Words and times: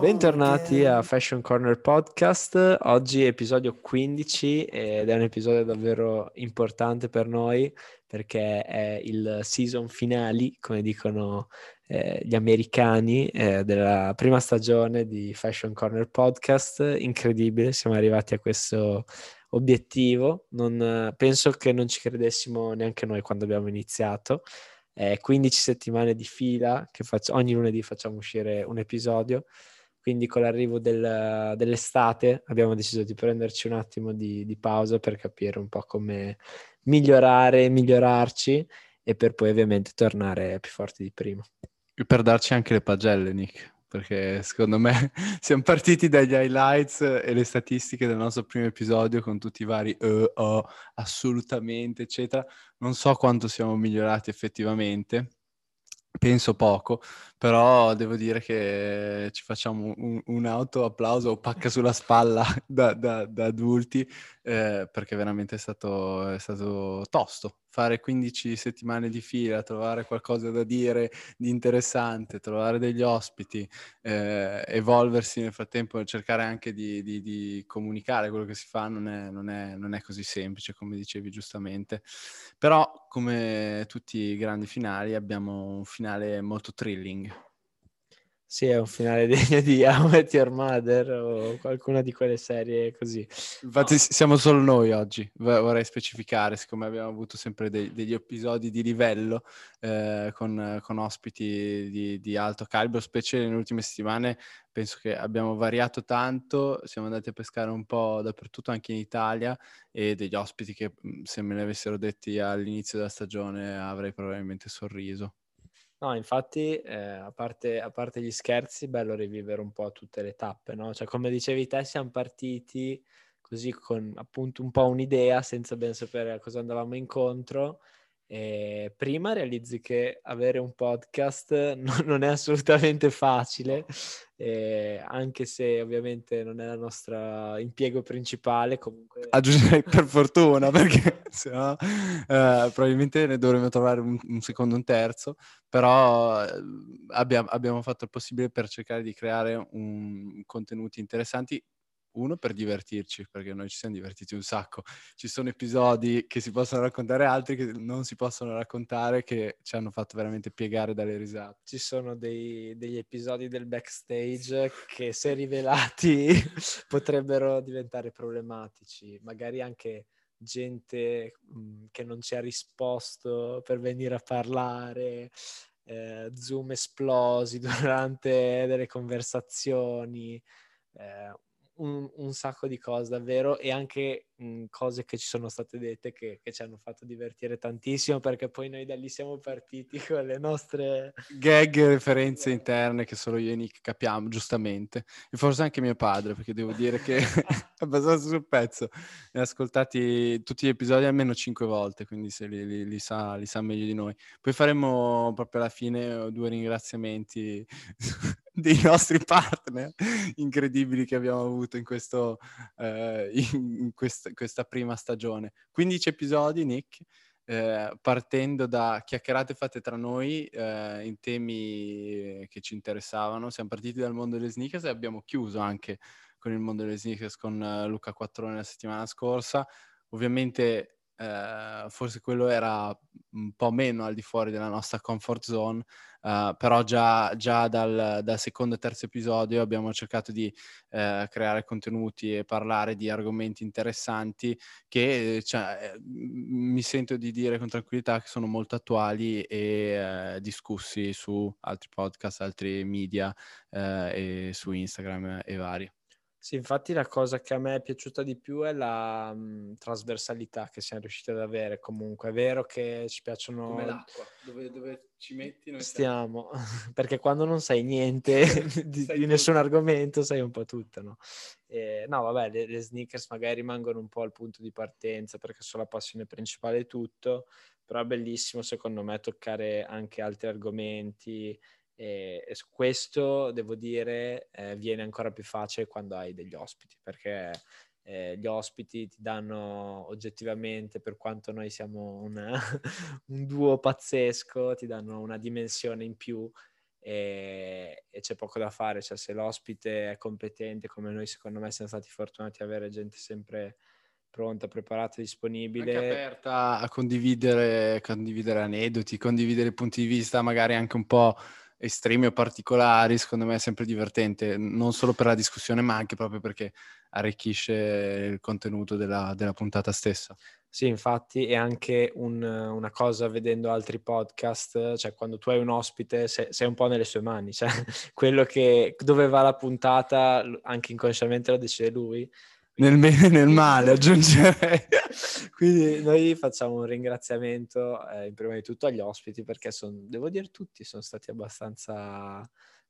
Bentornati 0.00 0.84
a 0.84 1.00
Fashion 1.00 1.40
Corner 1.40 1.80
Podcast, 1.80 2.76
oggi 2.82 3.24
episodio 3.24 3.80
15 3.80 4.64
ed 4.64 5.08
è 5.08 5.14
un 5.14 5.22
episodio 5.22 5.64
davvero 5.64 6.30
importante 6.34 7.08
per 7.08 7.26
noi 7.26 7.72
perché 8.06 8.60
è 8.60 9.00
il 9.02 9.38
season 9.44 9.88
finale, 9.88 10.50
come 10.60 10.82
dicono 10.82 11.48
eh, 11.86 12.20
gli 12.22 12.34
americani, 12.34 13.28
eh, 13.28 13.64
della 13.64 14.12
prima 14.14 14.40
stagione 14.40 15.06
di 15.06 15.32
Fashion 15.32 15.72
Corner 15.72 16.10
Podcast. 16.10 16.96
Incredibile, 16.98 17.72
siamo 17.72 17.96
arrivati 17.96 18.34
a 18.34 18.38
questo 18.38 19.06
obiettivo, 19.54 20.48
non, 20.50 21.14
penso 21.16 21.50
che 21.52 21.72
non 21.72 21.88
ci 21.88 21.98
credessimo 22.00 22.74
neanche 22.74 23.06
noi 23.06 23.22
quando 23.22 23.44
abbiamo 23.44 23.68
iniziato 23.68 24.42
eh, 24.94 25.18
15 25.20 25.58
settimane 25.58 26.14
di 26.14 26.24
fila 26.24 26.88
che 26.90 27.04
faccio, 27.04 27.34
ogni 27.34 27.52
lunedì 27.52 27.82
facciamo 27.82 28.16
uscire 28.16 28.62
un 28.62 28.78
episodio. 28.78 29.44
Quindi 30.00 30.26
con 30.26 30.42
l'arrivo 30.42 30.80
del, 30.80 31.54
dell'estate 31.56 32.42
abbiamo 32.46 32.74
deciso 32.74 33.04
di 33.04 33.14
prenderci 33.14 33.68
un 33.68 33.74
attimo 33.74 34.12
di, 34.12 34.44
di 34.44 34.56
pausa 34.56 34.98
per 34.98 35.16
capire 35.16 35.60
un 35.60 35.68
po' 35.68 35.82
come 35.86 36.38
migliorare, 36.84 37.68
migliorarci 37.68 38.66
e 39.04 39.14
per 39.14 39.34
poi 39.34 39.50
ovviamente 39.50 39.92
tornare 39.94 40.58
più 40.58 40.70
forti 40.72 41.04
di 41.04 41.12
prima. 41.12 41.42
E 41.94 42.04
per 42.04 42.22
darci 42.22 42.52
anche 42.52 42.72
le 42.72 42.80
pagelle, 42.80 43.32
Nick 43.32 43.72
perché 43.92 44.42
secondo 44.42 44.78
me 44.78 45.12
siamo 45.38 45.62
partiti 45.62 46.08
dagli 46.08 46.32
highlights 46.32 47.02
e 47.02 47.34
le 47.34 47.44
statistiche 47.44 48.06
del 48.06 48.16
nostro 48.16 48.44
primo 48.44 48.64
episodio 48.64 49.20
con 49.20 49.38
tutti 49.38 49.62
i 49.62 49.66
vari 49.66 49.94
uh, 50.00 50.30
oh, 50.32 50.66
assolutamente, 50.94 52.02
eccetera. 52.02 52.42
Non 52.78 52.94
so 52.94 53.14
quanto 53.16 53.48
siamo 53.48 53.76
migliorati 53.76 54.30
effettivamente, 54.30 55.28
penso 56.18 56.54
poco, 56.54 57.02
però 57.36 57.94
devo 57.94 58.16
dire 58.16 58.40
che 58.40 59.28
ci 59.32 59.42
facciamo 59.44 59.92
un, 59.94 60.22
un 60.24 60.46
auto 60.46 60.86
applauso 60.86 61.30
o 61.30 61.36
pacca 61.38 61.68
sulla 61.68 61.92
spalla 61.92 62.46
da, 62.66 62.94
da, 62.94 63.26
da 63.26 63.44
adulti 63.44 64.08
eh, 64.42 64.88
perché 64.90 65.16
veramente 65.16 65.56
è 65.56 65.58
stato, 65.58 66.30
è 66.30 66.38
stato 66.38 67.04
tosto 67.10 67.61
fare 67.72 68.00
15 68.00 68.54
settimane 68.54 69.08
di 69.08 69.22
fila, 69.22 69.62
trovare 69.62 70.04
qualcosa 70.04 70.50
da 70.50 70.62
dire 70.62 71.10
di 71.38 71.48
interessante, 71.48 72.38
trovare 72.38 72.78
degli 72.78 73.00
ospiti, 73.00 73.66
eh, 74.02 74.62
evolversi 74.66 75.40
nel 75.40 75.54
frattempo, 75.54 76.04
cercare 76.04 76.42
anche 76.42 76.74
di, 76.74 77.02
di, 77.02 77.22
di 77.22 77.64
comunicare 77.66 78.28
quello 78.28 78.44
che 78.44 78.54
si 78.54 78.66
fa 78.68 78.88
non 78.88 79.08
è, 79.08 79.30
non, 79.30 79.48
è, 79.48 79.74
non 79.74 79.94
è, 79.94 80.02
così 80.02 80.22
semplice, 80.22 80.74
come 80.74 80.96
dicevi 80.96 81.30
giustamente. 81.30 82.02
Però, 82.58 83.06
come 83.08 83.86
tutti 83.88 84.18
i 84.18 84.36
grandi 84.36 84.66
finali, 84.66 85.14
abbiamo 85.14 85.76
un 85.78 85.84
finale 85.86 86.42
molto 86.42 86.74
thrilling. 86.74 87.51
Sì, 88.52 88.66
è 88.66 88.78
un 88.78 88.84
finale 88.84 89.26
degno 89.32 89.62
di 89.62 89.82
How 89.82 90.08
Met 90.08 90.30
Your 90.34 90.50
Mother 90.50 91.10
o 91.10 91.56
qualcuna 91.56 92.02
di 92.02 92.12
quelle 92.12 92.36
serie 92.36 92.94
così. 92.94 93.26
Infatti 93.62 93.94
no. 93.94 93.98
siamo 93.98 94.36
solo 94.36 94.60
noi 94.60 94.92
oggi, 94.92 95.26
vorrei 95.36 95.82
specificare, 95.86 96.56
siccome 96.56 96.84
abbiamo 96.84 97.08
avuto 97.08 97.38
sempre 97.38 97.70
dei, 97.70 97.94
degli 97.94 98.12
episodi 98.12 98.70
di 98.70 98.82
livello 98.82 99.44
eh, 99.80 100.32
con, 100.34 100.78
con, 100.82 100.98
ospiti 100.98 101.88
di, 101.88 102.20
di, 102.20 102.36
alto 102.36 102.66
calibro, 102.66 103.00
specie 103.00 103.38
nelle 103.38 103.54
ultime 103.54 103.80
settimane, 103.80 104.38
penso 104.70 104.98
che 105.00 105.16
abbiamo 105.16 105.56
variato 105.56 106.04
tanto, 106.04 106.78
siamo 106.84 107.06
andati 107.06 107.30
a 107.30 107.32
pescare 107.32 107.70
un 107.70 107.86
po' 107.86 108.20
dappertutto, 108.22 108.70
anche 108.70 108.92
in 108.92 108.98
Italia, 108.98 109.58
e 109.90 110.14
degli 110.14 110.34
ospiti 110.34 110.74
che 110.74 110.92
se 111.22 111.40
me 111.40 111.54
ne 111.54 111.62
avessero 111.62 111.96
detti 111.96 112.38
all'inizio 112.38 112.98
della 112.98 113.10
stagione 113.10 113.78
avrei 113.78 114.12
probabilmente 114.12 114.68
sorriso. 114.68 115.36
No, 116.02 116.14
infatti, 116.16 116.74
eh, 116.80 116.96
a, 116.96 117.30
parte, 117.30 117.80
a, 117.80 117.90
parte, 117.92 118.20
gli 118.20 118.32
scherzi, 118.32 118.88
bello 118.88 119.14
rivivere 119.14 119.60
un 119.60 119.70
po' 119.70 119.92
tutte 119.92 120.20
le 120.22 120.34
tappe, 120.34 120.74
no? 120.74 120.92
Cioè, 120.92 121.06
come 121.06 121.30
dicevi 121.30 121.68
te, 121.68 121.84
siamo 121.84 122.10
partiti 122.10 123.00
così 123.40 123.70
con 123.72 124.12
appunto 124.16 124.62
un 124.64 124.72
po' 124.72 124.86
un'idea, 124.88 125.42
senza 125.42 125.76
ben 125.76 125.94
sapere 125.94 126.32
a 126.32 126.40
cosa 126.40 126.58
andavamo 126.58 126.96
incontro. 126.96 127.78
E 128.34 128.94
prima 128.96 129.34
realizzi 129.34 129.82
che 129.82 130.18
avere 130.22 130.58
un 130.58 130.72
podcast 130.74 131.52
non, 131.76 132.00
non 132.06 132.22
è 132.22 132.28
assolutamente 132.28 133.10
facile, 133.10 133.84
eh, 134.36 135.04
anche 135.06 135.44
se 135.44 135.82
ovviamente 135.82 136.42
non 136.42 136.58
è 136.58 136.72
il 136.72 136.78
nostro 136.78 137.58
impiego 137.58 138.00
principale. 138.00 138.78
Comunque... 138.78 139.26
Aggiungerei 139.28 139.82
per 139.84 140.06
fortuna, 140.06 140.70
perché 140.70 141.24
sennò 141.28 141.76
eh, 141.76 142.70
probabilmente 142.72 143.26
ne 143.26 143.36
dovremmo 143.36 143.68
trovare 143.68 144.00
un, 144.00 144.18
un 144.26 144.40
secondo, 144.40 144.76
un 144.76 144.84
terzo, 144.84 145.36
però 145.68 146.42
eh, 146.42 146.52
abbiamo, 147.08 147.48
abbiamo, 147.50 147.82
fatto 147.82 148.04
il 148.04 148.10
possibile 148.10 148.48
per 148.48 148.66
cercare 148.66 149.02
di 149.02 149.12
creare 149.12 149.62
un, 149.72 150.40
contenuti 150.46 151.00
interessanti 151.00 151.62
uno 152.12 152.36
per 152.36 152.52
divertirci, 152.52 153.26
perché 153.30 153.54
noi 153.54 153.68
ci 153.68 153.76
siamo 153.76 153.94
divertiti 153.94 154.34
un 154.34 154.42
sacco. 154.42 154.82
Ci 155.14 155.28
sono 155.28 155.48
episodi 155.48 156.26
che 156.26 156.40
si 156.40 156.50
possono 156.50 156.82
raccontare, 156.82 157.24
altri 157.24 157.56
che 157.56 157.72
non 157.72 158.04
si 158.04 158.16
possono 158.16 158.54
raccontare, 158.54 159.22
che 159.22 159.58
ci 159.62 159.76
hanno 159.76 159.90
fatto 159.90 160.16
veramente 160.16 160.50
piegare 160.50 160.94
dalle 160.94 161.16
risate. 161.16 161.60
Ci 161.64 161.78
sono 161.78 162.14
dei, 162.14 162.76
degli 162.76 162.98
episodi 162.98 163.48
del 163.48 163.66
backstage 163.66 164.70
che, 164.86 165.12
se 165.12 165.32
rivelati, 165.34 166.28
potrebbero 166.88 167.60
diventare 167.60 168.10
problematici. 168.10 169.18
Magari 169.22 169.60
anche 169.60 170.06
gente 170.42 171.32
mh, 171.40 171.58
mm, 171.58 171.84
che 171.90 172.04
non 172.04 172.20
ci 172.20 172.34
ha 172.34 172.40
risposto 172.40 173.62
per 173.64 173.80
venire 173.80 174.16
a 174.16 174.22
parlare. 174.24 175.30
Eh, 175.84 176.30
zoom 176.34 176.70
esplosi 176.70 177.58
durante 177.98 178.66
delle 178.66 178.86
conversazioni, 178.86 180.40
eh, 180.94 181.32
un, 181.76 182.08
un, 182.16 182.32
sacco 182.32 182.66
di 182.66 182.78
cose 182.78 183.10
davvero 183.10 183.58
e 183.58 183.70
anche 183.70 184.26
mh, 184.42 184.64
cose 184.70 185.04
che 185.04 185.16
ci 185.16 185.26
sono 185.26 185.48
state 185.48 185.78
dette 185.78 186.12
che, 186.12 186.40
che, 186.42 186.52
ci 186.52 186.62
hanno 186.62 186.78
fatto 186.82 187.04
divertire 187.04 187.58
tantissimo 187.58 188.20
perché 188.20 188.48
poi 188.48 188.68
noi 188.68 188.84
da 188.84 188.94
lì 188.94 189.08
siamo 189.08 189.38
partiti 189.38 189.98
con 190.06 190.26
le 190.26 190.38
nostre 190.38 191.14
gag 191.38 191.76
e 191.76 191.88
referenze 191.88 192.50
interne 192.50 193.04
che 193.04 193.16
solo 193.16 193.36
io 193.36 193.52
e 193.52 193.56
Nick 193.56 193.80
capiamo 193.80 194.28
giustamente. 194.28 195.04
E 195.30 195.36
forse 195.36 195.62
anche 195.62 195.80
mio 195.80 195.94
padre 195.94 196.34
perché 196.34 196.52
devo 196.54 196.72
dire 196.72 197.00
che 197.00 197.18
è 197.18 197.22
abbastanza 197.82 198.28
sul 198.28 198.46
pezzo. 198.46 198.88
Ne 199.32 199.40
ha 199.40 199.42
ascoltati 199.42 200.42
tutti 200.42 200.66
gli 200.66 200.70
episodi 200.70 201.04
almeno 201.04 201.34
cinque 201.34 201.66
volte 201.66 202.06
quindi 202.06 202.30
se 202.30 202.46
li, 202.46 202.66
li, 202.66 202.84
li, 202.86 202.98
sa, 202.98 203.36
li 203.36 203.46
sa 203.46 203.60
meglio 203.60 203.86
di 203.86 203.94
noi. 203.94 204.14
Poi 204.40 204.52
faremo 204.52 205.32
proprio 205.34 205.60
alla 205.60 205.70
fine 205.70 206.30
due 206.30 206.48
ringraziamenti 206.48 207.66
dei 208.54 208.80
nostri 208.82 209.18
partner 209.18 209.92
incredibili 210.36 211.06
che 211.06 211.14
abbiamo 211.16 211.42
avuto 211.42 211.78
in, 211.78 211.84
questo, 211.84 212.38
eh, 212.76 213.30
in 213.52 213.92
quest- 213.94 214.31
questa 214.34 214.64
prima 214.64 214.96
stagione. 214.96 215.52
15 215.70 216.08
episodi, 216.08 216.64
Nick, 216.64 216.98
eh, 217.44 217.92
partendo 218.00 218.66
da 218.66 219.02
chiacchierate 219.04 219.54
fatte 219.54 219.80
tra 219.80 219.96
noi 219.96 220.46
eh, 220.46 221.04
in 221.04 221.18
temi 221.20 222.46
che 222.48 222.60
ci 222.60 222.74
interessavano. 222.74 223.50
Siamo 223.50 223.68
partiti 223.68 223.98
dal 224.00 224.14
mondo 224.14 224.36
delle 224.36 224.50
sneakers 224.50 224.84
e 224.84 224.88
abbiamo 224.88 225.22
chiuso 225.22 225.58
anche 225.58 225.98
con 226.38 226.52
il 226.52 226.58
mondo 226.58 226.82
delle 226.82 226.98
sneakers 226.98 227.36
con 227.36 227.60
uh, 227.60 227.88
Luca 227.88 228.12
Quattrone 228.12 228.56
la 228.56 228.64
settimana 228.64 229.06
scorsa. 229.06 229.66
Ovviamente 230.10 230.96
eh, 231.16 231.86
forse 231.88 232.20
quello 232.20 232.48
era 232.48 232.96
un 233.32 233.52
po' 233.54 233.70
meno 233.70 234.04
al 234.04 234.14
di 234.14 234.22
fuori 234.22 234.50
della 234.50 234.68
nostra 234.68 235.00
comfort 235.00 235.44
zone, 235.44 235.84
uh, 236.22 236.56
però 236.56 236.82
già, 236.82 237.34
già 237.36 237.68
dal, 237.68 238.20
dal, 238.22 238.38
secondo 238.38 238.74
e 238.74 238.78
terzo 238.78 239.06
episodio 239.06 239.62
abbiamo 239.62 239.92
cercato 239.92 240.32
di 240.32 240.52
uh, 240.90 241.26
creare 241.28 241.64
contenuti 241.64 242.36
e 242.36 242.44
parlare 242.44 242.94
di 242.96 243.10
argomenti 243.10 243.62
interessanti 243.62 244.58
che 244.88 245.42
cioè, 245.44 245.94
mi 246.04 246.82
sento 246.82 247.16
di 247.16 247.30
dire 247.32 247.58
con 247.58 247.68
tranquillità 247.68 248.20
che 248.20 248.28
sono 248.28 248.46
molto 248.46 248.74
attuali 248.74 249.42
e 249.42 250.38
discussi 250.40 251.12
su 251.12 251.52
altri 251.60 251.88
podcast, 251.94 252.40
altri 252.40 252.84
media 252.84 253.34
e 253.70 254.50
su 254.52 254.72
Instagram 254.72 255.40
e 255.44 255.56
vari. 255.56 255.90
Sì, 256.42 256.56
infatti 256.56 256.92
la 256.92 257.06
cosa 257.06 257.40
che 257.40 257.54
a 257.54 257.58
me 257.58 257.76
è 257.76 257.82
piaciuta 257.82 258.24
di 258.24 258.34
più 258.34 258.62
è 258.62 258.72
la 258.72 259.32
mh, 259.32 259.38
mhmm, 259.38 259.74
trasversalità 259.76 260.68
che 260.72 260.80
siamo 260.80 261.02
riusciti 261.02 261.30
ad 261.30 261.38
avere 261.38 261.78
comunque. 261.78 262.30
È 262.30 262.32
vero 262.32 262.64
che 262.64 263.04
ci 263.06 263.22
piacciono... 263.22 263.68
Come 263.68 263.86
l'acqua, 263.86 264.24
dove, 264.44 264.68
dove 264.72 265.10
ci 265.18 265.36
metti 265.36 265.70
noi 265.70 265.82
stiamo. 265.82 266.50
Perché 266.92 267.20
quando 267.20 267.44
non 267.44 267.60
sai 267.60 267.84
niente 267.84 268.42
di, 268.84 269.06
di 269.06 269.26
nessun 269.26 269.54
argomento 269.54 270.24
sai 270.24 270.40
un 270.40 270.50
po' 270.50 270.64
tutto, 270.64 271.00
no? 271.00 271.16
E, 271.64 272.06
no, 272.08 272.22
vabbè, 272.22 272.50
le, 272.50 272.66
le, 272.66 272.80
sneakers 272.80 273.30
magari 273.30 273.54
rimangono 273.54 274.00
un 274.00 274.08
po' 274.08 274.22
al 274.22 274.32
punto 274.32 274.62
di 274.62 274.72
partenza 274.72 275.38
perché 275.38 275.62
sono 275.62 275.84
la 275.84 275.88
passione 275.88 276.26
principale 276.26 276.78
di 276.78 276.86
tutto, 276.88 277.46
però 277.84 278.00
è 278.00 278.04
bellissimo 278.04 278.62
secondo 278.62 279.04
me 279.04 279.20
toccare 279.20 279.84
anche 279.84 280.20
altri 280.20 280.48
argomenti 280.48 281.56
e, 282.02 282.56
questo, 282.68 283.52
devo 283.52 283.76
dire, 283.76 284.48
eh, 284.50 284.74
viene 284.76 285.02
ancora 285.02 285.30
più 285.30 285.44
facile 285.44 285.86
quando 285.86 286.16
hai 286.16 286.34
degli 286.34 286.54
ospiti, 286.54 286.96
perché 287.00 287.52
eh, 288.02 288.36
gli 288.36 288.46
ospiti 288.46 289.06
ti 289.06 289.18
danno 289.20 290.08
oggettivamente, 290.08 291.00
per 291.00 291.16
quanto 291.16 291.52
noi 291.52 291.70
siamo 291.70 292.20
una, 292.22 292.52
un 293.26 293.46
duo 293.46 293.78
pazzesco, 293.78 294.74
ti 294.74 294.86
danno 294.86 295.20
una 295.20 295.38
dimensione 295.38 296.02
in 296.02 296.16
più 296.16 296.50
e, 296.98 298.06
e, 298.10 298.20
c'è 298.20 298.34
poco 298.34 298.58
da 298.58 298.70
fare, 298.70 299.00
cioè 299.00 299.16
se 299.16 299.32
l'ospite 299.32 300.10
è 300.10 300.16
competente 300.16 300.88
come 300.88 301.12
noi 301.12 301.26
secondo 301.26 301.60
me 301.60 301.70
siamo 301.70 301.88
stati 301.88 302.08
fortunati 302.08 302.62
ad 302.62 302.68
avere 302.68 302.90
gente 302.90 303.16
sempre 303.16 303.76
pronta, 304.28 304.66
preparata, 304.66 305.20
disponibile. 305.20 305.94
Anche 305.94 306.10
aperta 306.10 306.78
a 306.80 306.88
condividere, 306.88 308.00
condividere 308.00 308.60
aneddoti, 308.60 309.18
condividere 309.18 309.72
punti 309.72 310.00
di 310.00 310.08
vista 310.08 310.42
magari 310.42 310.74
anche 310.74 310.96
un 310.96 311.06
po' 311.06 311.36
estremi 311.82 312.26
o 312.26 312.32
particolari, 312.32 313.18
secondo 313.18 313.44
me 313.44 313.56
è 313.56 313.58
sempre 313.58 313.84
divertente, 313.84 314.56
non 314.56 314.92
solo 314.92 315.12
per 315.12 315.26
la 315.26 315.34
discussione 315.34 315.82
ma 315.82 315.96
anche 315.96 316.14
proprio 316.14 316.38
perché 316.38 316.72
arricchisce 317.10 317.72
il 317.72 318.40
contenuto 318.40 318.94
della, 318.96 319.34
della 319.34 319.52
puntata 319.52 319.90
stessa. 319.90 320.36
Sì, 320.68 320.86
infatti 320.86 321.46
è 321.46 321.54
anche 321.54 322.12
un, 322.14 322.42
una 322.42 322.90
cosa 322.90 323.28
vedendo 323.28 323.70
altri 323.70 323.98
podcast, 323.98 324.96
cioè 324.96 325.12
quando 325.12 325.36
tu 325.36 325.50
hai 325.50 325.58
un 325.58 325.68
ospite 325.68 326.28
sei, 326.28 326.46
sei 326.50 326.68
un 326.68 326.74
po' 326.74 326.86
nelle 326.86 327.04
sue 327.04 327.20
mani, 327.20 327.52
cioè 327.52 327.68
quello 328.14 328.44
che 328.44 328.94
dove 328.98 329.28
va 329.28 329.42
la 329.42 329.54
puntata 329.54 330.42
anche 330.62 330.92
inconsciamente 330.92 331.50
lo 331.50 331.58
decide 331.58 331.90
lui. 331.90 332.30
Nel 332.82 332.98
bene 332.98 333.26
e 333.26 333.28
nel 333.28 333.46
male 333.46 333.92
aggiungerei. 333.92 334.88
Quindi 335.54 336.02
noi 336.02 336.34
facciamo 336.34 336.74
un 336.74 336.84
ringraziamento 336.84 338.04
eh, 338.08 338.32
prima 338.34 338.54
di 338.54 338.62
tutto 338.62 338.86
agli 338.86 338.98
ospiti 338.98 339.44
perché 339.44 339.70
sono, 339.70 339.98
devo 340.02 340.28
dire 340.28 340.50
tutti 340.50 340.82
sono 340.82 341.00
stati 341.00 341.30
abbastanza 341.30 342.44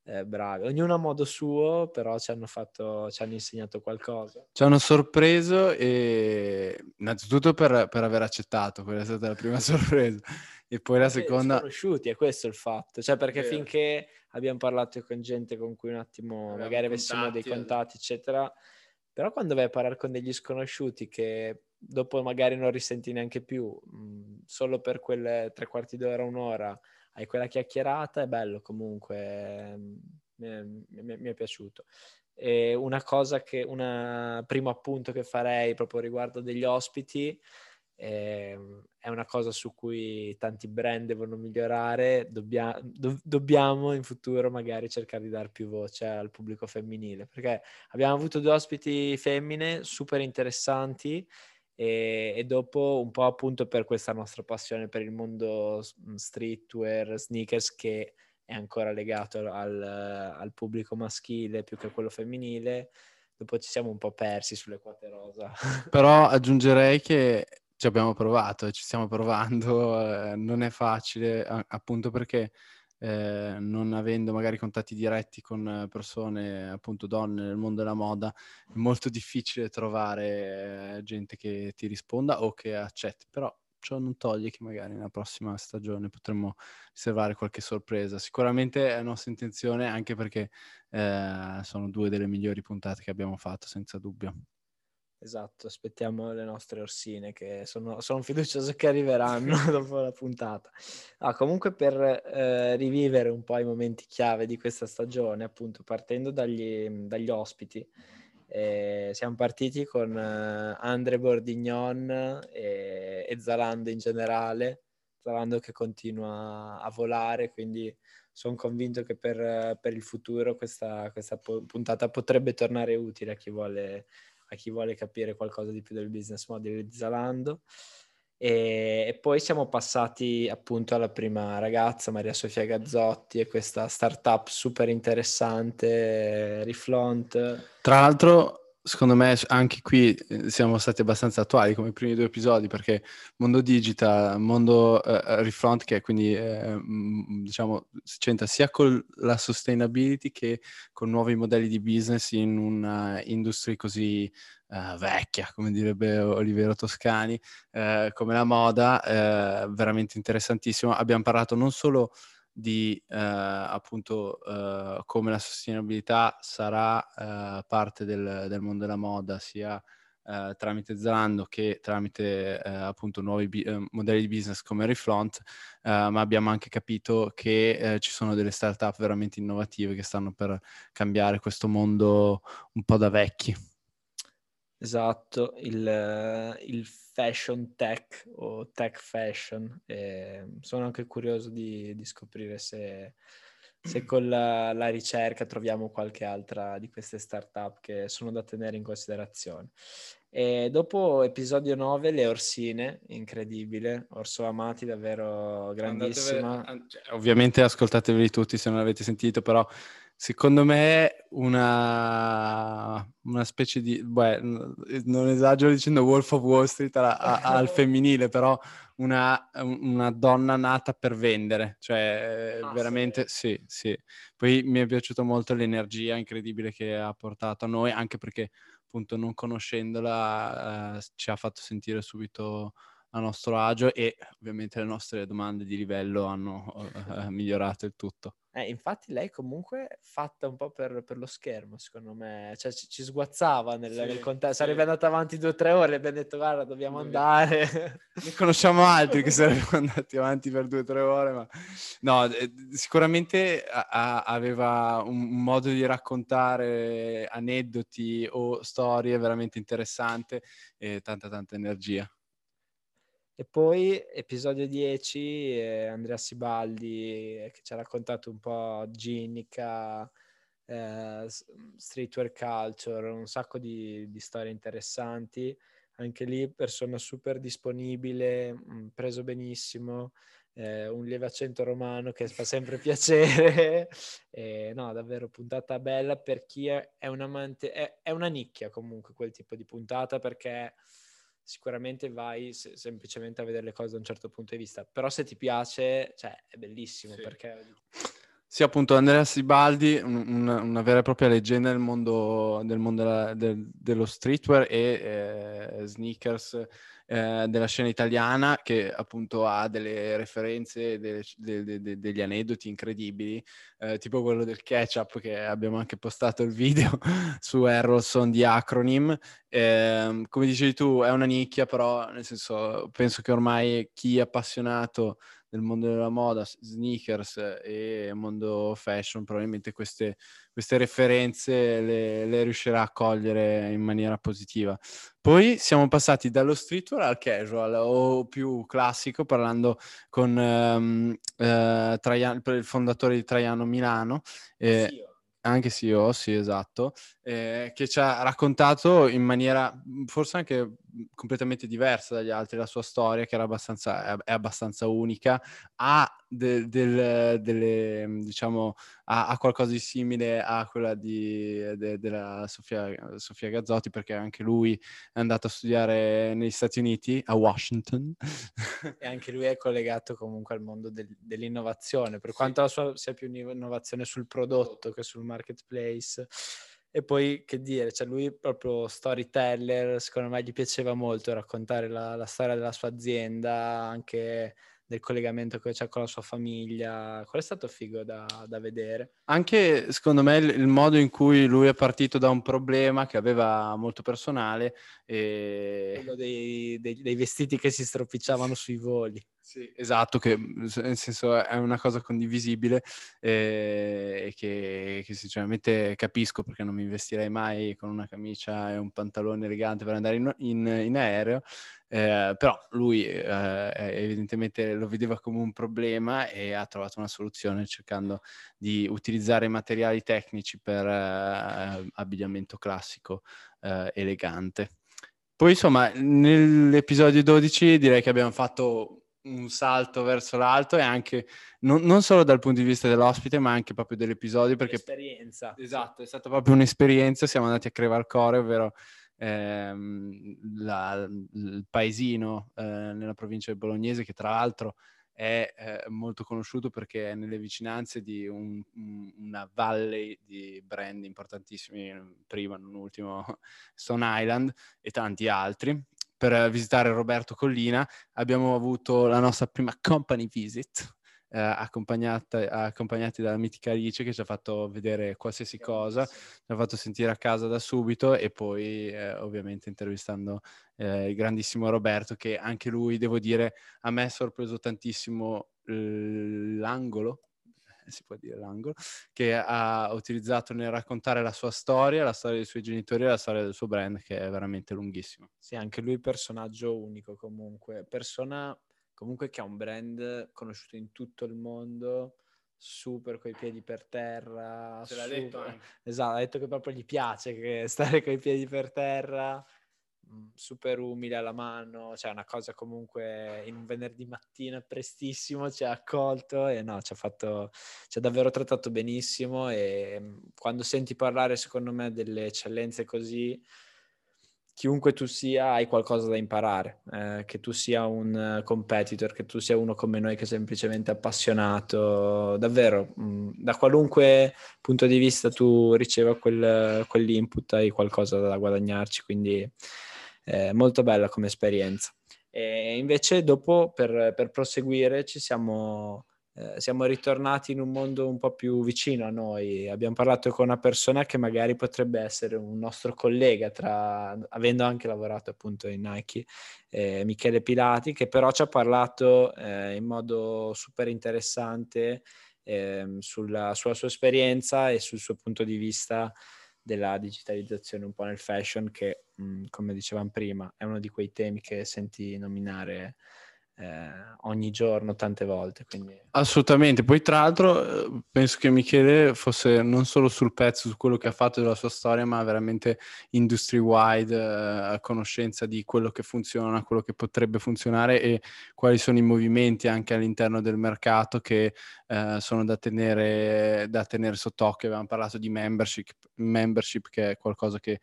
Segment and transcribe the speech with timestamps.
[0.05, 4.43] eh, bravi, ognuno a modo suo, però ci hanno, fatto, ci hanno insegnato qualcosa.
[4.50, 10.21] Ci hanno sorpreso e innanzitutto per, per aver accettato, quella è stata la prima sorpresa.
[10.69, 11.59] E poi la seconda...
[11.59, 13.03] Sconosciuti, è questo il fatto.
[13.03, 13.56] Cioè, perché Vero.
[13.56, 18.50] finché abbiamo parlato con gente con cui un attimo Abbiamo magari avessimo dei contatti, eccetera,
[19.12, 23.69] però quando vai a parlare con degli sconosciuti che dopo magari non risenti neanche più,
[23.85, 26.79] mh, solo per quelle tre quarti d'ora, un'ora,
[27.14, 29.75] hai quella chiacchierata, è bello comunque,
[30.37, 31.85] mi, mi, mi è piaciuto.
[32.35, 37.38] E una cosa che, un primo appunto che farei proprio riguardo degli ospiti,
[37.94, 44.89] è una cosa su cui tanti brand devono migliorare, Dobbia, do, dobbiamo in futuro magari
[44.89, 50.21] cercare di dare più voce al pubblico femminile, perché abbiamo avuto due ospiti femmine super
[50.21, 51.27] interessanti
[51.75, 55.81] e, e, dopo un po' appunto per questa nostra passione per il mondo
[56.15, 62.91] streetwear, sneakers che è ancora legato al, al pubblico maschile più che a quello femminile,
[63.37, 65.53] dopo ci siamo un po' persi sulle quote rosa.
[65.91, 67.47] Però aggiungerei che
[67.82, 70.00] ci abbiamo provato e ci stiamo provando,
[70.32, 72.52] eh, non è facile a- appunto perché
[72.99, 78.76] eh, non avendo magari contatti diretti con persone, appunto donne nel mondo della moda, è
[78.76, 84.50] molto difficile trovare eh, gente che ti risponda o che accetti, però ciò non toglie
[84.50, 86.55] che magari nella prossima stagione potremmo
[86.94, 88.19] riservare qualche sorpresa.
[88.20, 90.50] Sicuramente è nostra intenzione, anche perché
[90.90, 94.32] eh, sono due delle migliori puntate che abbiamo fatto, senza dubbio.
[95.22, 100.69] Esatto, aspettiamo le nostre orsine che sono, sono fiducioso che arriveranno dopo la puntata.
[101.19, 106.32] Ah, comunque per eh, rivivere un po' i momenti chiave di questa stagione, appunto partendo
[106.32, 107.88] dagli, dagli ospiti,
[108.48, 114.82] eh, siamo partiti con eh, Andre Bordignon e, e, Zalando in generale,
[115.22, 117.96] Zalando che continua a volare, quindi
[118.32, 123.50] sono convinto che per, per il futuro questa, questa puntata potrebbe tornare utile a chi
[123.50, 124.06] vuole
[124.52, 127.60] a chi vuole capire qualcosa di più del business model di Zalando.
[128.37, 134.49] E, e, poi siamo passati appunto alla prima ragazza, Maria Sofia Gazzotti, e questa startup
[134.49, 137.69] super interessante, Reflont.
[137.81, 142.25] Tra l'altro secondo me anche qui eh, siamo stati abbastanza attuali come i primi due
[142.25, 143.05] episodi perché
[143.37, 146.81] mondo digital, mondo uh, refront che quindi eh,
[147.43, 150.61] diciamo si c'entra sia con la sustainability che
[150.93, 154.31] con nuovi modelli di business in una industria così
[154.69, 157.41] uh, vecchia come direbbe Olivero Toscani
[157.72, 159.01] uh, come la moda
[159.70, 162.10] veramente interessantissimo abbiamo parlato non solo
[162.53, 169.39] di eh, appunto eh, come la sostenibilità sarà eh, parte del, del, mondo della moda
[169.39, 169.82] sia
[170.25, 175.41] eh, tramite Zalando che tramite eh, appunto nuovi bi- eh, modelli di business come Reflont,
[175.82, 180.61] ma abbiamo anche capito che ci sono delle startup veramente innovative che stanno per
[180.93, 182.43] cambiare questo mondo
[182.75, 183.71] un po' da vecchi.
[184.82, 189.81] Esatto, il, il fashion tech o tech fashion.
[189.86, 193.15] E sono anche curioso di, di scoprire se,
[193.81, 198.77] se con la, la, ricerca troviamo qualche altra di queste startup che sono da tenere
[198.77, 199.69] in considerazione.
[200.29, 206.55] E dopo episodio 9, le orsine, incredibile, Orso Amati, davvero grandissima.
[206.55, 209.65] Andatevele, cioè, ovviamente ascoltateveli tutti se non l'avete sentito, però
[210.24, 217.17] Secondo me una, una specie di, beh, non esagero dicendo Wolf of Wall Street a,
[217.17, 218.56] a, al femminile, però
[218.98, 223.60] una, una, donna nata per vendere, cioè ah, veramente sì.
[223.67, 223.98] sì, sì.
[224.36, 228.50] Poi mi è piaciuta molto l'energia incredibile che ha portato a noi, anche perché
[228.84, 232.74] appunto non conoscendola eh, ci ha fatto sentire subito
[233.10, 238.36] a nostro agio e ovviamente le nostre domande di livello hanno eh, migliorato il tutto.
[238.55, 242.87] Eh, infatti lei comunque fatta un po' per, per lo schermo, secondo me, cioè ci,
[242.87, 244.63] ci sguazzava nel, sì, nel contesto, sì.
[244.63, 248.01] sarebbe andata avanti due o tre ore e abbiamo detto guarda dobbiamo andare.
[248.23, 251.49] Ne conosciamo altri che sarebbero andati avanti per due o tre ore, ma
[252.01, 259.56] no, eh, sicuramente a, a, aveva un, un, modo di raccontare aneddoti o storie veramente
[259.56, 260.43] interessante
[260.77, 262.06] e tanta tanta energia.
[263.43, 270.08] E poi episodio 10, eh, Andrea Sibaldi eh, che ci ha raccontato un po' Ginica,
[270.65, 271.27] eh,
[271.77, 275.58] streetwear culture, un sacco di, di, storie interessanti.
[275.96, 280.13] Anche lì persona super disponibile, mh, mm, preso benissimo,
[280.53, 283.89] eh, un lieve accento romano che fa sempre piacere.
[284.31, 288.70] e, no, davvero puntata bella per chi è, è un amante, è, è una nicchia
[288.70, 290.75] comunque quel tipo di puntata perché
[291.43, 295.08] sicuramente vai se- semplicemente a vedere le cose da un certo punto di vista, però
[295.08, 297.22] se ti piace, cioè, è bellissimo sì.
[297.22, 297.75] perché...
[298.46, 303.32] Sì, appunto, Andrea Sibaldi, un, una vera e propria leggenda del mondo, del mondo della,
[303.32, 306.67] del, dello streetwear e eh, sneakers
[307.12, 313.44] eh, della scena italiana che appunto ha delle referenze, delle, de, de, degli aneddoti incredibili,
[313.81, 316.98] eh, tipo quello del ketchup che abbiamo anche postato il video
[317.38, 319.14] su Errolson di Acronym.
[319.46, 324.22] Eh, come dicevi tu, è una nicchia, però nel senso penso che ormai chi è
[324.22, 325.19] appassionato
[325.53, 330.17] del mondo della moda, sneakers e mondo fashion, probabilmente queste,
[330.51, 334.79] queste referenze le, le, riuscirà a cogliere in maniera positiva.
[335.21, 339.79] Poi siamo passati dallo streetwear al casual o più classico, parlando
[340.09, 344.23] con um, uh, Traian- il fondatore di Traiano Milano.
[344.56, 345.01] Eh, sì,
[345.43, 349.71] anche CEO, sì, esatto, eh, che ci ha raccontato in maniera
[350.06, 350.77] forse anche
[351.15, 355.41] completamente diversa dagli altri la sua storia, che era abbastanza, è abbastanza unica,
[355.77, 362.46] ha de, del, delle, diciamo, ha, ha, qualcosa di simile a quella di, de, della
[362.49, 364.75] Sofia, Sofia, Gazzotti, perché anche lui
[365.13, 368.15] è andato a studiare negli Stati Uniti, a Washington.
[368.99, 372.37] E anche lui è collegato comunque al mondo del, dell'innovazione, per sì.
[372.37, 376.27] quanto la sua sia più innovazione sul prodotto che sul marketplace
[376.94, 382.17] e poi che dire, cioè lui proprio storyteller, secondo me gli piaceva molto raccontare la,
[382.17, 387.25] la storia della sua azienda, anche del collegamento che c'è con la sua famiglia.
[387.25, 389.15] Quello è stato figo da, da vedere.
[389.25, 393.17] Anche secondo me il, il, modo in cui lui è partito da un problema che
[393.17, 394.75] aveva molto personale.
[395.06, 395.93] E...
[395.94, 399.25] Quello dei, dei, dei vestiti che si stropicciavano sui voli.
[399.44, 402.81] Sì, esatto, che nel senso è una cosa condivisibile
[403.19, 408.77] eh, e che, che, sinceramente capisco perché non mi investirei mai con una camicia e
[408.77, 411.43] un pantalone elegante per andare in, in, in aereo,
[411.89, 417.67] eh, però lui eh, evidentemente lo vedeva come un problema e ha trovato una soluzione
[417.67, 418.20] cercando
[418.56, 423.22] di utilizzare materiali tecnici per eh, abbigliamento classico
[423.61, 424.69] eh, elegante.
[425.34, 431.26] Poi insomma nell'episodio 12 direi che abbiamo fatto un salto verso l'alto e anche
[431.60, 436.02] non, non, solo dal punto di vista dell'ospite ma anche proprio dell'episodio perché esperienza esatto
[436.02, 438.74] è stata proprio un'esperienza siamo andati a Crevalcore ovvero
[439.17, 444.74] ehm, la, il paesino eh, nella provincia Bolognese che tra l'altro
[445.12, 448.60] è eh, molto conosciuto perché è nelle vicinanze di un,
[449.19, 451.93] una valle di brand importantissimi,
[452.26, 453.24] prima non ultimo
[453.74, 455.81] Stone Island e tanti altri
[456.22, 457.84] per visitare Roberto Collina.
[458.12, 460.94] Abbiamo avuto la nostra prima company visit,
[461.31, 466.12] eh, accompagnati dalla mitica Alice che ci ha fatto vedere qualsiasi cosa, ci
[466.46, 470.43] ha fatto sentire a casa da subito e poi eh, ovviamente intervistando
[470.76, 477.22] eh, il grandissimo Roberto che anche lui, devo dire, a me ha sorpreso tantissimo l'angolo
[477.91, 478.74] si può dire l'angolo,
[479.12, 483.17] che ha utilizzato nel raccontare la sua storia, la storia dei suoi genitori e la
[483.17, 485.31] storia del suo brand, che è veramente lunghissimo.
[485.39, 488.58] Sì, anche lui personaggio unico comunque, persona
[488.94, 492.17] comunque che ha un brand conosciuto in tutto il mondo,
[492.56, 494.82] super coi piedi per terra.
[494.86, 495.60] Ce l'ha detto anche.
[495.82, 499.44] Esatto, ha detto che proprio gli piace che stare coi piedi per terra
[500.35, 505.71] super umile alla mano, cioè una cosa comunque in un venerdì mattina prestissimo ci ha
[505.71, 507.51] accolto e no, ci ha fatto,
[507.89, 513.40] ci ha davvero trattato benissimo e mm, quando senti parlare secondo me delle eccellenze così,
[514.55, 519.38] chiunque tu sia hai qualcosa da imparare, eh, che tu sia un competitor, che tu
[519.38, 524.99] sia uno come noi che è semplicemente appassionato, davvero, mh, mm, da qualunque punto di
[524.99, 529.51] vista tu riceva quel, quell'input hai qualcosa da guadagnarci, quindi
[530.24, 531.92] eh, molto bella come esperienza.
[532.31, 538.18] E invece dopo per, per proseguire ci siamo eh, siamo ritornati in un mondo un
[538.18, 539.68] po' più vicino a noi.
[539.68, 544.88] Abbiamo parlato con una persona che magari potrebbe essere un nostro collega, tra, avendo anche
[544.88, 546.24] lavorato appunto in Nike,
[546.70, 552.02] eh, Michele Pilati, che però ci ha parlato eh, in modo super interessante
[552.44, 556.11] ehm, sulla, sulla sua esperienza e sul suo punto di vista
[556.62, 561.12] della digitalizzazione un po' nel fashion che, mh, come dicevamo prima, è uno di quei
[561.12, 562.96] temi che senti nominare
[563.57, 563.90] eh,
[564.23, 565.64] ogni giorno tante volte.
[565.68, 566.01] Quindi...
[566.11, 570.97] Assolutamente, poi tra l'altro eh, penso che Michele fosse non solo sul pezzo, su quello
[570.97, 572.79] che ha fatto della sua storia, ma veramente
[573.11, 578.23] industry wide, eh, a conoscenza di quello che funziona, quello che potrebbe funzionare e
[578.55, 581.55] quali sono i movimenti anche all'interno del mercato che
[581.87, 584.68] eh, sono da tenere, da tenere sott'occhio.
[584.68, 587.81] Abbiamo parlato di membership, membership che è qualcosa che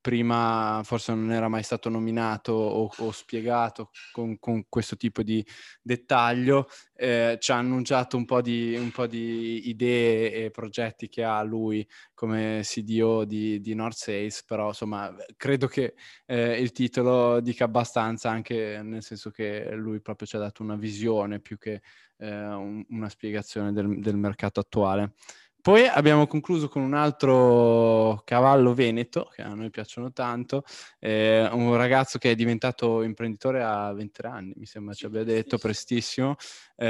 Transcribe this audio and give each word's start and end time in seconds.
prima 0.00 0.80
forse 0.84 1.12
non 1.12 1.32
era 1.32 1.48
mai 1.48 1.62
stato 1.62 1.88
nominato 1.88 2.52
o, 2.52 2.90
o 2.98 3.10
spiegato 3.10 3.90
con, 4.12 4.38
con, 4.38 4.64
questo 4.68 4.96
tipo 4.96 5.22
di 5.22 5.44
dettaglio, 5.82 6.68
eh, 6.94 7.36
ci 7.40 7.52
ha 7.52 7.56
annunciato 7.56 8.16
un 8.16 8.24
po, 8.24 8.40
di, 8.40 8.74
un 8.76 8.90
po' 8.90 9.06
di 9.06 9.68
idee 9.68 10.44
e 10.44 10.50
progetti 10.50 11.08
che 11.08 11.24
ha 11.24 11.42
lui 11.42 11.86
come 12.14 12.60
CDO 12.62 13.24
di, 13.24 13.60
di 13.60 13.74
North 13.74 13.96
Sales, 13.96 14.44
però 14.44 14.68
insomma 14.68 15.14
credo 15.36 15.66
che 15.66 15.94
eh, 16.26 16.60
il 16.60 16.72
titolo 16.72 17.40
dica 17.40 17.64
abbastanza 17.64 18.30
anche 18.30 18.80
nel 18.82 19.02
senso 19.02 19.30
che 19.30 19.72
lui 19.72 20.00
proprio 20.00 20.26
ci 20.26 20.36
ha 20.36 20.40
dato 20.40 20.62
una 20.62 20.76
visione 20.76 21.40
più 21.40 21.58
che 21.58 21.82
eh, 22.18 22.44
un, 22.54 22.84
una 22.90 23.08
spiegazione 23.08 23.72
del, 23.72 24.00
del 24.00 24.16
mercato 24.16 24.60
attuale. 24.60 25.12
Poi 25.64 25.86
abbiamo 25.88 26.26
concluso 26.28 26.68
con 26.68 26.82
un 26.82 26.94
altro 26.94 28.22
cavallo 28.24 28.74
veneto, 28.74 29.28
che 29.34 29.42
a 29.42 29.52
noi 29.54 29.70
piacciono 29.70 30.12
tanto, 30.12 30.62
eh, 31.00 31.48
un 31.50 31.74
ragazzo 31.76 32.16
che 32.18 32.30
è 32.30 32.34
diventato 32.36 33.02
imprenditore 33.02 33.62
a 33.62 33.92
20 33.92 34.24
anni, 34.24 34.52
mi 34.56 34.66
sembra 34.66 34.94
ci 34.94 35.04
abbia 35.06 35.24
detto, 35.24 35.58
prestissimo. 35.58 36.36
Eh, 36.76 36.86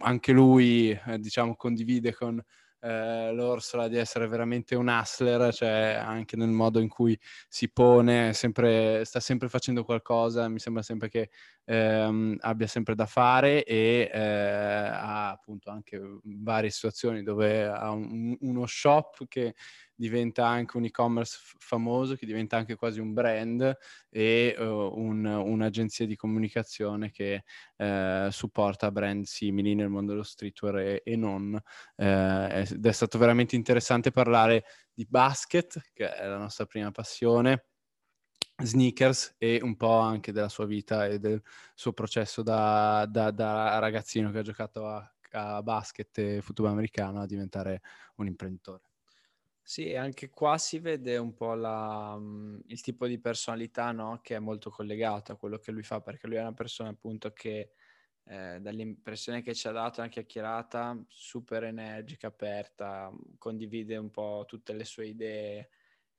anche 0.00 0.32
lui, 0.32 0.90
eh, 0.90 1.18
diciamo, 1.18 1.56
condivide 1.56 2.14
con 2.14 2.40
eh, 2.80 3.32
l'Orsola 3.32 3.88
di 3.88 3.96
essere 3.96 4.26
veramente 4.26 4.74
un 4.74 4.88
hustler, 4.88 5.52
cioè 5.52 6.00
anche 6.02 6.36
nel 6.36 6.48
modo 6.48 6.80
in 6.80 6.88
cui 6.88 7.18
si 7.48 7.70
pone, 7.70 8.32
sempre, 8.32 9.04
sta 9.04 9.20
sempre 9.20 9.48
facendo 9.48 9.84
qualcosa, 9.84 10.48
mi 10.48 10.58
sembra 10.58 10.82
sempre 10.82 11.08
che 11.08 11.30
ehm, 11.64 12.36
abbia 12.40 12.66
sempre 12.66 12.94
da 12.94 13.06
fare 13.06 13.64
e 13.64 14.10
eh, 14.12 14.18
ha 14.18 15.30
appunto 15.30 15.70
anche 15.70 16.00
varie 16.22 16.70
situazioni 16.70 17.22
dove 17.22 17.66
ha 17.66 17.90
un, 17.90 18.36
uno 18.40 18.66
shop 18.66 19.26
che 19.28 19.54
diventa 20.00 20.46
anche 20.46 20.78
un 20.78 20.84
e-commerce 20.84 21.38
f- 21.38 21.56
famoso, 21.58 22.16
che 22.16 22.24
diventa 22.24 22.56
anche 22.56 22.74
quasi 22.74 23.00
un 23.00 23.12
brand 23.12 23.76
e 24.08 24.54
uh, 24.58 24.62
un, 24.64 25.26
un'agenzia 25.26 26.06
di 26.06 26.16
comunicazione 26.16 27.10
che 27.10 27.44
uh, 27.76 28.30
supporta 28.30 28.90
brand 28.90 29.24
simili 29.24 29.74
nel 29.74 29.90
mondo 29.90 30.12
dello 30.12 30.22
streetwear 30.22 30.78
e, 30.78 31.02
e 31.04 31.16
non. 31.16 31.52
Uh, 31.96 32.02
ed 32.02 32.86
è 32.86 32.92
stato 32.92 33.18
veramente 33.18 33.56
interessante 33.56 34.10
parlare 34.10 34.64
di 34.94 35.06
basket, 35.06 35.90
che 35.92 36.10
è 36.10 36.26
la 36.26 36.38
nostra 36.38 36.64
prima 36.64 36.90
passione, 36.90 37.66
sneakers 38.56 39.34
e 39.36 39.60
un 39.62 39.76
po' 39.76 39.98
anche 39.98 40.32
della 40.32 40.48
sua 40.48 40.64
vita 40.64 41.06
e 41.06 41.18
del 41.18 41.42
suo 41.74 41.92
processo 41.92 42.42
da, 42.42 43.06
da, 43.06 43.30
da 43.30 43.78
ragazzino 43.78 44.30
che 44.30 44.38
ha 44.38 44.42
giocato 44.42 44.86
a, 44.86 45.14
a 45.32 45.62
basket 45.62 46.16
e 46.18 46.40
football 46.40 46.70
americano 46.70 47.20
a 47.20 47.26
diventare 47.26 47.82
un 48.16 48.28
imprenditore. 48.28 48.89
Sì, 49.72 49.94
anche 49.94 50.30
qua 50.30 50.58
si 50.58 50.80
vede 50.80 51.16
un 51.16 51.32
po' 51.32 51.54
la, 51.54 52.16
mhmm, 52.18 52.62
il 52.66 52.80
tipo 52.80 53.06
di 53.06 53.20
personalità, 53.20 53.92
no? 53.92 54.18
Che 54.20 54.34
è 54.34 54.38
molto 54.40 54.68
collegato 54.68 55.30
a 55.30 55.36
quello 55.36 55.58
che 55.58 55.70
lui 55.70 55.84
fa, 55.84 56.00
perché 56.00 56.26
lui 56.26 56.36
è 56.38 56.40
una 56.40 56.52
persona 56.54 56.88
appunto 56.88 57.32
che 57.32 57.70
eh, 58.24 58.58
dall'impressione 58.60 59.42
che 59.42 59.54
ci 59.54 59.68
ha 59.68 59.72
dato 59.72 60.00
anche 60.00 60.22
chiacchierata, 60.26 61.00
super 61.08 61.62
energica, 61.64 62.26
aperta, 62.28 63.12
condivide 63.38 63.96
un 63.96 64.10
po' 64.10 64.44
tutte 64.48 64.72
le 64.72 64.84
sue 64.84 65.06
idee, 65.06 65.70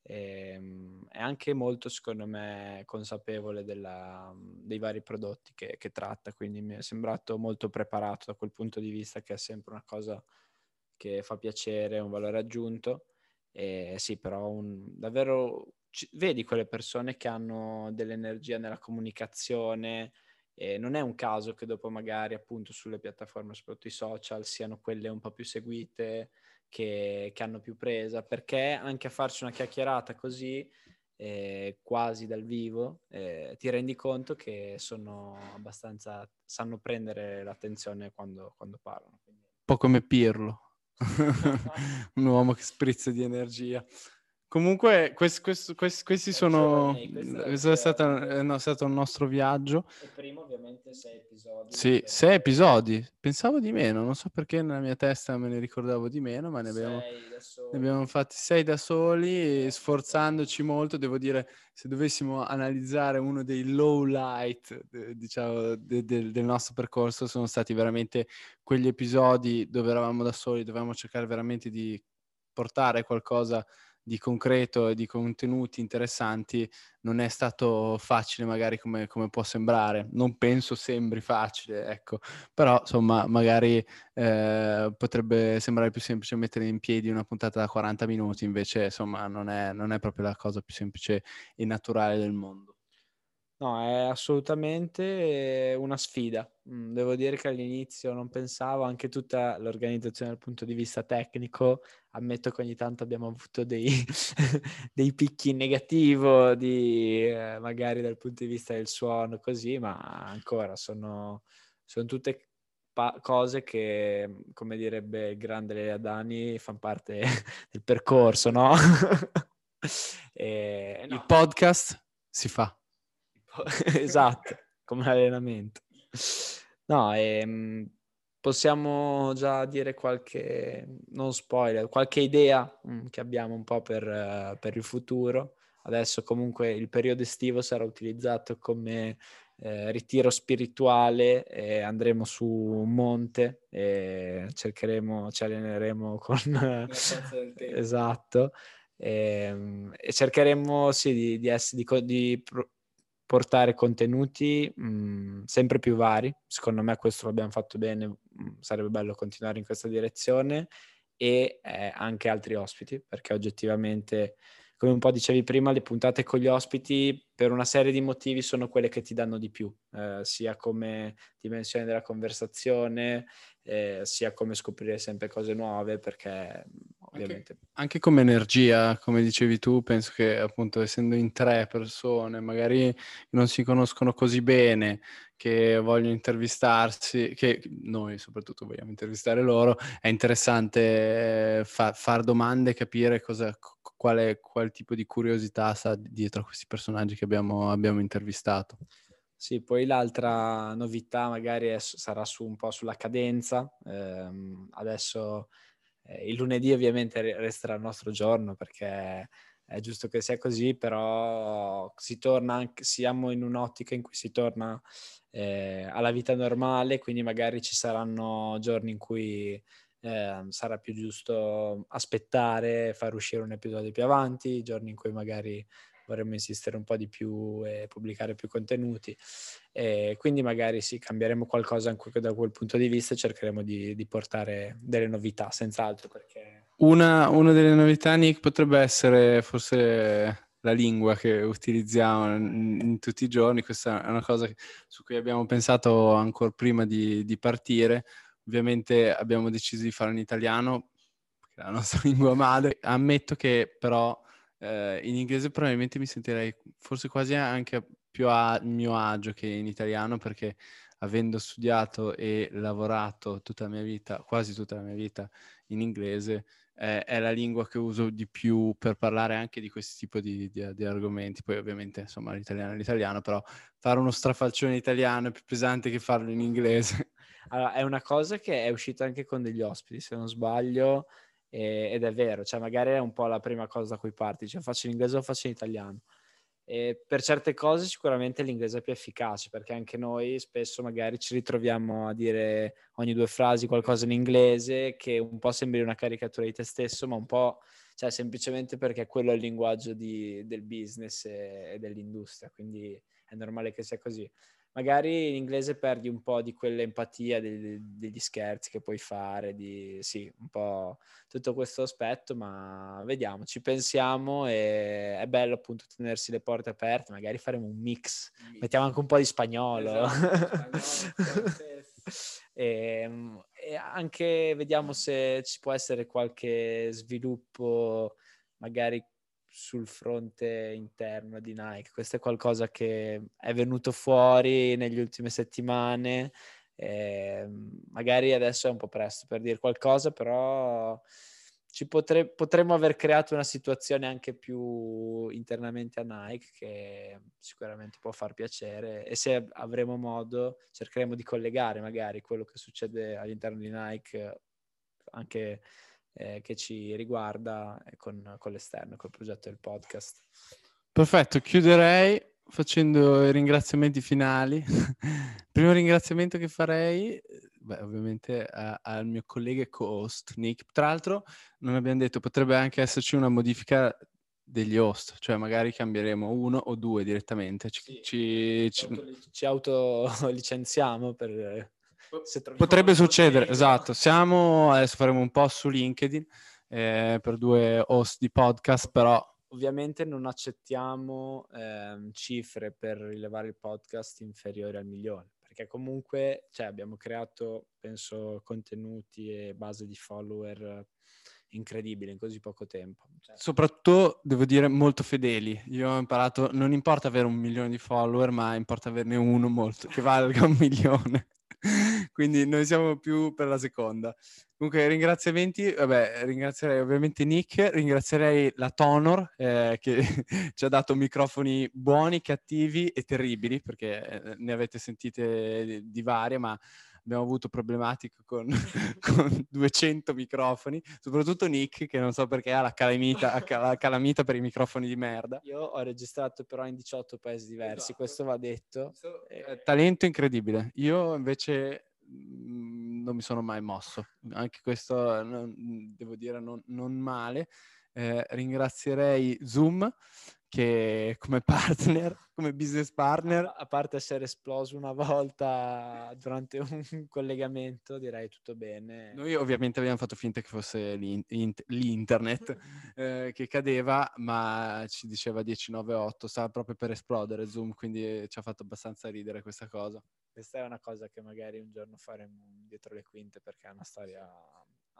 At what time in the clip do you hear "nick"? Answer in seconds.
238.15-238.39, 370.35-370.71, 417.25-417.71, 431.47-431.87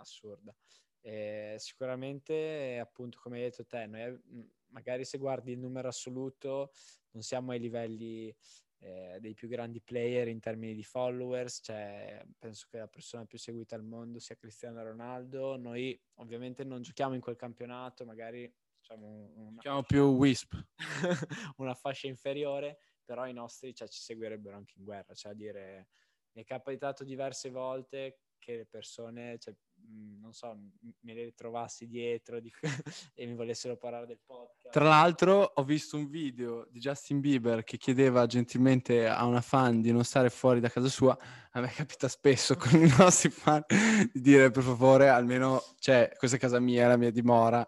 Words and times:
assurda. 0.02 0.56
E 1.00 1.56
sicuramente, 1.58 2.78
appunto, 2.80 3.20
come 3.22 3.38
hai 3.38 3.44
detto 3.44 3.66
te, 3.66 3.88
noi 3.88 4.20
magari 4.68 5.04
se 5.06 5.18
guardi 5.18 5.52
il 5.52 5.60
numero 5.60 5.88
assoluto 5.88 6.72
non 7.12 7.24
siamo 7.24 7.52
ai 7.52 7.60
livelli 7.60 8.34
eh, 8.80 9.18
dei 9.20 9.34
più 9.34 9.48
grandi 9.48 9.82
player 9.82 10.28
in 10.28 10.40
termini 10.40 10.74
di 10.74 10.84
followers, 10.84 11.60
cioè 11.64 12.24
penso 12.38 12.68
che 12.70 12.80
la 12.80 12.88
persona 12.88 13.26
più 13.26 13.38
seguita 13.38 13.76
al 13.76 13.84
mondo 13.84 14.20
sia 14.20 14.36
Cristiano 14.36 14.84
Ronaldo, 14.84 15.56
noi 15.58 16.00
ovviamente 16.16 16.64
non 16.64 16.82
giochiamo 16.82 17.14
in 17.14 17.22
quel 17.22 17.36
campionato, 17.36 18.06
magari 18.06 18.52
facciamo 18.80 19.32
una 19.36 19.52
giochiamo 19.56 19.84
più 19.84 20.04
Wisp, 20.06 20.54
una 21.58 21.76
fascia 21.76 22.08
inferiore, 22.08 22.80
però 23.04 23.28
i 23.28 23.34
nostri 23.34 23.74
cioè, 23.76 23.88
ci 23.88 24.02
seguirebbero 24.02 24.56
anche 24.56 24.74
in 24.78 24.84
guerra, 24.84 25.14
cioè 25.14 25.34
a 25.34 25.36
dire 25.36 25.90
mi 26.34 26.42
è 26.42 26.46
capitato 26.46 27.04
diverse 27.04 27.50
volte 27.50 28.22
che 28.40 28.56
le 28.56 28.66
persone, 28.66 29.38
cioè, 29.38 29.54
non 30.32 30.34
so, 30.34 30.58
me 31.02 31.14
le 31.14 31.26
ritrovassi 31.26 31.88
dietro 31.88 32.40
di... 32.40 32.52
e 33.14 33.26
mi 33.26 33.36
volessero 33.36 33.76
parlare 33.76 34.06
del 34.06 34.20
podcast. 34.26 34.72
Tra 34.72 34.86
l'altro 34.86 35.52
ho 35.56 35.64
visto 35.64 35.98
un 35.98 36.08
video 36.08 36.68
di 36.70 36.80
Justin 36.80 37.20
Bieber 37.20 37.64
che 37.64 37.78
chiedeva 37.78 38.26
gentilmente 38.26 39.08
a 39.08 39.26
una 39.26 39.42
fan 39.42 39.82
di 39.82 39.92
non 39.92 40.06
stare 40.06 40.30
fuori 40.30 40.60
da 40.62 40.70
casa 40.70 40.88
sua. 40.88 41.18
A 41.52 41.60
me 41.60 41.68
capita 41.68 42.08
spesso 42.08 42.56
con 42.56 42.82
i 42.82 42.94
nostri 42.98 43.30
fan 43.30 43.64
di 44.12 44.22
dire 44.22 44.52
per 44.52 44.64
favore 44.64 45.10
almeno, 45.10 45.62
cioè, 45.80 46.12
questa 46.18 46.38
è 46.38 46.40
casa 46.40 46.60
mia, 46.60 46.86
è 46.86 46.88
la 46.88 46.98
mia 46.98 47.12
dimora, 47.12 47.68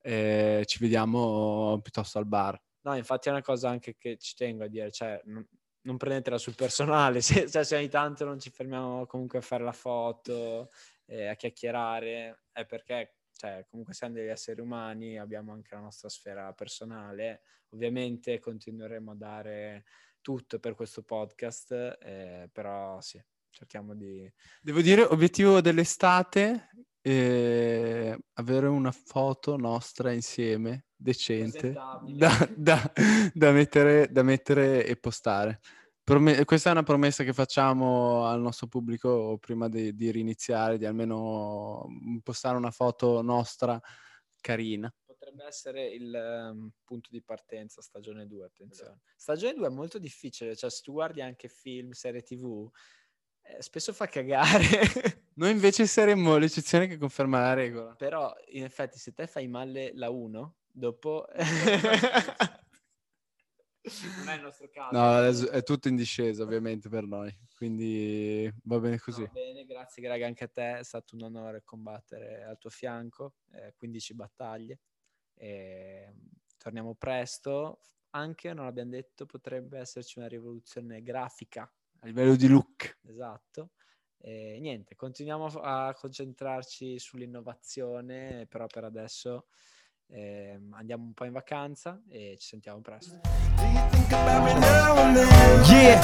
eh, 0.00 0.62
ci 0.66 0.78
vediamo 0.78 1.80
piuttosto 1.82 2.18
al 2.18 2.26
bar. 2.26 2.60
No, 2.82 2.94
infatti 2.94 3.28
è 3.28 3.32
una 3.32 3.42
cosa 3.42 3.70
anche 3.70 3.96
che 3.96 4.18
ci 4.18 4.34
tengo 4.36 4.64
a 4.64 4.68
dire, 4.68 4.92
cioè 4.92 5.20
non 5.84 5.96
prendetela 5.96 6.38
sul 6.38 6.54
personale, 6.54 7.20
se, 7.22 7.50
cioè, 7.50 7.64
se 7.64 7.76
ogni 7.76 7.88
tanto 7.88 8.24
non 8.24 8.38
ci 8.38 8.50
fermiamo 8.50 9.06
comunque 9.06 9.38
a 9.38 9.42
fare 9.42 9.64
la 9.64 9.72
foto, 9.72 10.70
eh, 11.06 11.26
a 11.26 11.34
chiacchierare, 11.34 12.44
è 12.52 12.64
perché 12.66 13.16
cioè, 13.36 13.66
comunque 13.68 13.94
siamo 13.94 14.14
degli 14.14 14.28
esseri 14.28 14.60
umani, 14.60 15.18
abbiamo 15.18 15.52
anche 15.52 15.74
la 15.74 15.80
nostra 15.80 16.08
sfera 16.08 16.52
personale, 16.52 17.42
ovviamente 17.70 18.38
continueremo 18.38 19.12
a 19.12 19.16
dare 19.16 19.84
tutto 20.20 20.58
per 20.58 20.74
questo 20.74 21.02
podcast, 21.02 21.72
eh, 22.00 22.48
però 22.52 23.00
sì, 23.00 23.22
cerchiamo 23.50 23.94
di... 23.94 24.30
Devo 24.62 24.80
dire, 24.80 25.02
obiettivo 25.02 25.60
dell'estate, 25.60 26.70
eh, 27.02 28.18
avere 28.34 28.66
una 28.68 28.92
foto 28.92 29.56
nostra 29.56 30.12
insieme 30.12 30.86
decente 30.96 31.72
da, 31.72 32.48
da, 32.56 32.92
da, 33.34 33.52
mettere, 33.52 34.08
da 34.10 34.22
mettere 34.22 34.86
e 34.86 34.96
postare. 34.96 35.60
Prome- 36.04 36.44
questa 36.44 36.68
è 36.68 36.72
una 36.72 36.82
promessa 36.82 37.24
che 37.24 37.32
facciamo 37.32 38.26
al 38.26 38.38
nostro 38.38 38.66
pubblico 38.66 39.38
prima 39.38 39.70
di, 39.70 39.94
di 39.94 40.10
riniziare, 40.10 40.76
di 40.76 40.84
almeno 40.84 41.86
postare 42.22 42.58
una 42.58 42.70
foto 42.70 43.22
nostra 43.22 43.80
carina. 44.38 44.92
Potrebbe 45.06 45.46
essere 45.46 45.86
il 45.86 46.12
um, 46.52 46.70
punto 46.84 47.08
di 47.10 47.22
partenza, 47.22 47.80
stagione 47.80 48.26
2, 48.26 48.44
attenzione. 48.44 48.90
Esatto. 48.90 49.12
Stagione 49.16 49.54
2 49.54 49.66
è 49.66 49.70
molto 49.70 49.98
difficile, 49.98 50.54
cioè 50.54 50.68
se 50.68 50.82
tu 50.82 50.92
guardi 50.92 51.22
anche 51.22 51.48
film, 51.48 51.92
serie 51.92 52.20
tv, 52.20 52.70
eh, 53.40 53.62
spesso 53.62 53.94
fa 53.94 54.06
cagare. 54.06 54.60
Noi 55.36 55.52
invece 55.52 55.86
saremmo 55.86 56.36
l'eccezione 56.36 56.86
che 56.86 56.98
conferma 56.98 57.40
la 57.40 57.54
regola. 57.54 57.94
Però, 57.94 58.30
in 58.48 58.64
effetti, 58.64 58.98
se 58.98 59.14
te 59.14 59.26
fai 59.26 59.48
male 59.48 59.92
la 59.94 60.10
1, 60.10 60.56
dopo... 60.70 61.26
non 64.18 64.28
è 64.28 64.36
il 64.36 64.42
nostro 64.42 64.68
caso. 64.70 64.96
No, 64.96 65.22
è, 65.22 65.56
è, 65.58 65.62
tutto 65.62 65.88
in 65.88 65.96
discesa 65.96 66.42
ovviamente 66.42 66.88
per 66.88 67.04
noi, 67.04 67.34
quindi 67.54 68.50
va 68.64 68.78
bene 68.78 68.98
così. 68.98 69.22
Va 69.22 69.30
bene, 69.32 69.64
grazie 69.64 70.02
Greg 70.02 70.22
anche 70.22 70.44
a 70.44 70.48
te, 70.48 70.78
è 70.78 70.84
stato 70.84 71.14
un 71.16 71.22
onore 71.22 71.62
combattere 71.64 72.44
al 72.44 72.58
tuo 72.58 72.70
fianco, 72.70 73.34
eh, 73.52 73.74
15 73.76 74.14
battaglie. 74.14 74.80
E 75.34 76.14
torniamo 76.56 76.94
presto, 76.94 77.80
anche, 78.10 78.54
non 78.54 78.66
abbiamo 78.66 78.90
detto, 78.90 79.26
potrebbe 79.26 79.78
esserci 79.78 80.18
una 80.18 80.28
rivoluzione 80.28 81.02
grafica 81.02 81.70
a 82.00 82.06
livello 82.06 82.36
di 82.36 82.48
look. 82.48 83.00
Esatto. 83.02 83.72
E 84.16 84.58
niente, 84.60 84.94
continuiamo 84.94 85.46
a 85.60 85.92
concentrarci 85.92 86.98
sull'innovazione, 86.98 88.46
però 88.48 88.66
per 88.66 88.84
adesso 88.84 89.48
eh, 90.14 90.60
andiamo 90.70 91.02
un 91.04 91.12
po' 91.12 91.24
in 91.24 91.32
vacanza 91.32 92.00
e 92.08 92.36
ci 92.38 92.46
sentiamo 92.46 92.80
presto. 92.80 93.20
Yeah, 95.66 96.00